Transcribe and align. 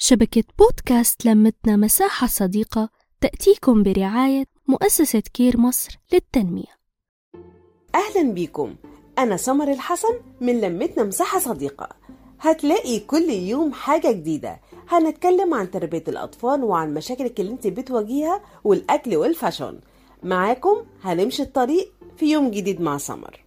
شبكة 0.00 0.44
بودكاست 0.58 1.24
لمتنا 1.26 1.76
مساحة 1.76 2.26
صديقة 2.26 2.88
تأتيكم 3.20 3.82
برعاية 3.82 4.44
مؤسسة 4.68 5.22
كير 5.34 5.56
مصر 5.60 5.98
للتنمية. 6.12 6.78
أهلا 7.94 8.32
بيكم 8.32 8.74
أنا 9.18 9.36
سمر 9.36 9.72
الحسن 9.72 10.20
من 10.40 10.60
لمتنا 10.60 11.04
مساحة 11.04 11.38
صديقة. 11.38 11.88
هتلاقي 12.40 13.00
كل 13.00 13.30
يوم 13.30 13.72
حاجة 13.72 14.12
جديدة. 14.12 14.60
هنتكلم 14.88 15.54
عن 15.54 15.70
تربية 15.70 16.04
الأطفال 16.08 16.64
وعن 16.64 16.94
مشاكلك 16.94 17.40
اللي 17.40 17.52
انت 17.52 17.66
بتواجهها 17.66 18.42
والأكل 18.64 19.16
وال 19.16 19.30
fashion 19.30 19.80
معاكم 20.22 20.76
هنمشي 21.02 21.42
الطريق 21.42 21.92
في 22.16 22.26
يوم 22.32 22.50
جديد 22.50 22.80
مع 22.80 22.98
سمر. 22.98 23.44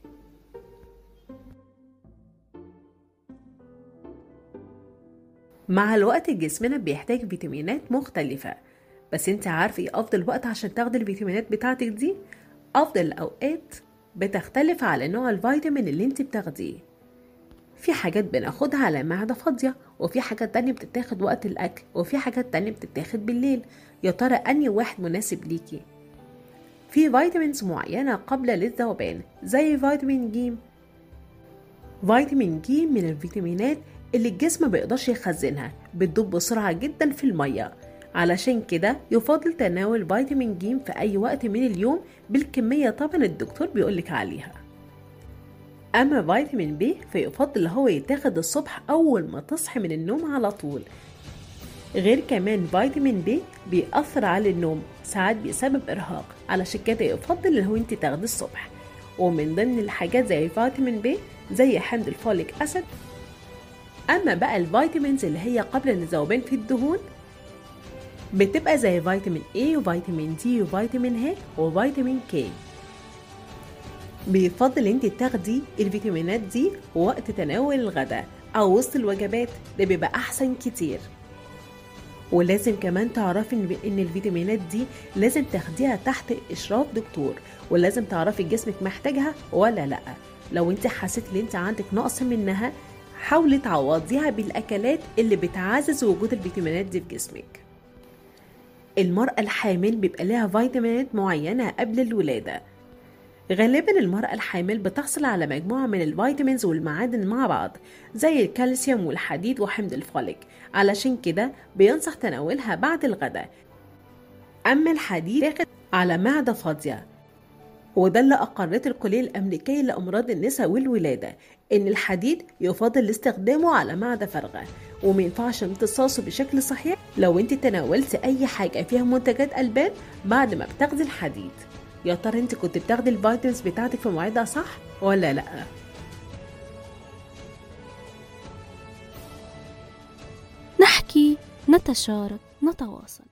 مع 5.70 5.96
الوقت 5.96 6.30
جسمنا 6.30 6.78
بيحتاج 6.78 7.30
فيتامينات 7.30 7.92
مختلفة. 7.92 8.56
بس 9.14 9.30
انت 9.30 9.48
عارف 9.48 9.80
إيه 9.80 9.90
افضل 9.94 10.24
وقت 10.28 10.46
عشان 10.46 10.74
تاخدي 10.74 10.98
الفيتامينات 10.98 11.52
بتاعتك 11.52 11.88
دي؟ 11.88 12.16
افضل 12.76 13.02
الاوقات 13.02 13.76
بتختلف 14.16 14.84
على 14.84 15.08
نوع 15.08 15.30
الفيتامين 15.30 15.88
اللي 15.88 16.04
انت 16.06 16.22
بتاخديه. 16.22 16.78
في 17.78 17.94
حاجات 17.94 18.24
بناخدها 18.24 18.86
على 18.86 19.04
معدة 19.04 19.34
فاضية 19.34 19.76
وفي 20.00 20.22
حاجات 20.22 20.54
تانية 20.54 20.72
بتتاخد 20.72 21.22
وقت 21.22 21.46
الأكل 21.46 21.84
وفي 21.96 22.18
حاجات 22.18 22.54
تانية 22.54 22.72
بتتاخد 22.72 23.26
بالليل. 23.26 23.62
يا 24.04 24.12
ترى 24.12 24.36
أنهي 24.36 24.70
واحد 24.70 25.02
مناسب 25.04 25.46
ليكي؟ 25.46 25.82
في 26.90 27.12
vitamins 27.12 27.64
معينة 27.64 28.16
قابلة 28.16 28.56
للذوبان 28.56 29.22
زي 29.44 29.78
فيتامين 29.78 30.32
ج 30.32 30.54
فيتامين 32.08 32.62
ج 32.62 32.72
من 32.72 33.10
الفيتامينات 33.10 33.78
اللي 34.16 34.30
الجسم 34.30 34.68
مبيقدرش 34.68 35.10
يخزنها 35.10 35.72
بتدوب 35.94 36.30
بسرعة 36.30 36.72
جدا 36.72 37.12
في 37.12 37.24
المية. 37.24 37.74
علشان 38.16 38.62
كده 38.62 38.98
يفضل 39.12 39.54
تناول 39.54 40.08
فيتامين 40.08 40.58
ج 40.58 40.78
في 40.86 40.92
أي 41.00 41.18
وقت 41.18 41.46
من 41.46 41.66
اليوم 41.66 42.00
بالكمية 42.30 42.90
طبعا 42.90 43.24
الدكتور 43.24 43.68
بيقولك 43.68 44.12
عليها. 44.12 44.52
أما 45.96 46.22
فيتامين 46.22 46.76
ب 46.78 46.96
فيفضل 47.12 47.68
هو 47.68 47.88
يتاخد 47.88 48.38
الصبح 48.38 48.82
أول 48.90 49.28
ما 49.32 49.40
تصحي 49.40 49.80
من 49.80 49.92
النوم 49.92 50.36
على 50.36 50.52
طول. 50.52 50.82
غير 51.96 52.20
كمان 52.20 52.68
فيتامين 52.68 53.22
ب 53.22 53.40
بيأثر 53.72 54.26
على 54.26 54.50
النوم 54.50 54.84
ساعات 55.04 55.36
بيسبب 55.36 55.90
إرهاق. 55.90 56.26
علشان 56.50 56.82
كده 56.86 57.06
يفضل 57.06 57.58
إن 57.58 57.66
هو 57.66 57.76
انت 57.76 57.94
تاخديه 57.94 58.24
الصبح. 58.24 58.70
ومن 59.20 59.56
ضمن 59.56 59.80
الحاجات 59.80 60.26
زي 60.28 60.50
فيتامين 60.50 61.00
ب 61.00 61.16
زي 61.52 61.80
حمض 61.80 62.08
ال 62.08 62.16
folic 62.16 62.54
acid 62.62 62.84
أما 64.10 64.34
بقى 64.34 64.58
ال 64.58 64.66
vitamins 64.66 65.26
اللي 65.26 65.40
هي 65.40 65.60
قابلة 65.60 65.90
للذوبان 65.90 66.42
في 66.42 66.56
الدهون 66.56 66.98
بتبقى 68.34 68.78
زي 68.78 69.02
فيتامين 69.02 69.42
A 69.56 69.78
وفيتامين 69.78 70.36
D 70.44 70.46
وفيتامين 70.48 71.36
E 71.36 71.60
وفيتامين 71.60 72.20
K. 72.34 72.36
بيفضل 74.28 74.88
انت 74.88 75.06
تاخدي 75.06 75.62
الفيتامينات 75.80 76.40
دي 76.40 76.72
وقت 76.96 77.32
تناول 77.32 77.76
الغداء 77.76 78.28
أو 78.56 78.78
وسط 78.78 78.96
الوجبات 78.96 79.50
ده 79.80 79.86
بيبقى 79.86 80.12
أحسن 80.16 80.56
كتير. 80.66 81.00
ولازم 82.32 82.76
كمان 82.80 83.14
تعرفي 83.14 83.56
إن 83.86 84.00
الفيتامينات 84.00 84.60
دي 84.60 84.86
لازم 85.16 85.44
تاخديها 85.44 85.96
تحت 86.06 86.34
إشراف 86.52 86.86
دكتور 86.96 87.34
ولازم 87.70 88.06
تعرفي 88.06 88.44
جسمك 88.44 88.74
محتاجها 88.82 89.34
ولا 89.54 89.86
لأ. 89.86 90.00
لو 90.52 90.72
انت 90.72 90.88
حسيت 90.88 91.24
إن 91.34 91.40
انت 91.40 91.56
عندك 91.56 91.86
نقص 91.94 92.22
منها 92.22 92.72
حاولي 93.22 93.58
تعوضيها 93.58 94.30
بالأكلات 94.30 95.00
اللي 95.20 95.36
بتعزز 95.36 96.04
وجود 96.04 96.34
الفيتامينات 96.34 96.86
دي 96.86 97.00
في 97.00 97.16
جسمك. 97.16 97.60
المرأة 98.98 99.36
الحامل 99.40 99.96
بيبقى 99.96 100.26
لها 100.26 100.48
فيتامينات 100.48 101.16
معينة 101.16 101.70
قبل 101.70 102.00
الولادة. 102.00 102.62
غالبا 103.52 104.00
المرأة 104.00 104.34
الحامل 104.34 104.78
بتحصل 104.78 105.26
على 105.26 105.48
مجموعة 105.48 105.86
من 105.88 106.02
ال 106.02 106.09
vitamins 106.09 106.66
والمعادن 106.66 107.28
مع 107.28 107.48
بعض 107.48 107.78
زي 108.16 108.42
الكالسيوم 108.46 109.06
والحديد 109.06 109.60
وحمض 109.60 109.94
الفوليك. 109.94 110.38
علشان 110.74 111.18
كده 111.18 111.52
بينصح 111.76 112.14
تناولها 112.14 112.76
بعد 112.76 113.06
الغداء. 113.06 113.50
أما 114.68 114.92
الحديد 114.92 115.54
على 115.94 116.18
معدة 116.18 116.54
فاضية. 116.54 117.06
وده 117.96 118.20
اللي 118.20 118.36
أقرته 118.36 118.88
الكلية 118.88 119.22
الأمريكية 119.22 119.82
لأمراض 119.82 120.30
النساء 120.30 120.68
والولادة 120.70 121.36
إن 121.74 121.88
الحديد 121.88 122.44
يفضل 122.62 123.10
استخدامه 123.10 123.76
على 123.76 123.96
معدة 123.96 124.26
فارغة 124.26 124.64
ومينفعش 125.04 125.64
امتصاصه 125.64 126.24
بشكل 126.24 126.62
صحيح 126.64 126.98
لو 127.18 127.40
أنت 127.40 127.54
تناولت 127.54 128.16
أي 128.16 128.48
حاجة 128.48 128.82
فيها 128.84 129.04
منتجات 129.04 129.58
ألبان 129.60 129.92
بعد 130.26 130.56
ما 130.56 130.68
بتاخدي 130.76 131.04
الحديد 131.04 131.52
يا 132.06 132.16
ترى 132.16 132.40
أنت 132.40 132.56
كنت 132.56 132.78
بتاخدي 132.78 133.10
الفيتامينز 133.10 133.62
بتاعتك 133.62 134.00
في 134.00 134.10
مواعيدها 134.10 134.46
صح 134.46 134.78
ولا 135.02 135.34
لأ؟ 135.34 135.44
نحكي 140.82 141.38
نتشارك 141.70 142.40
نتواصل 142.64 143.24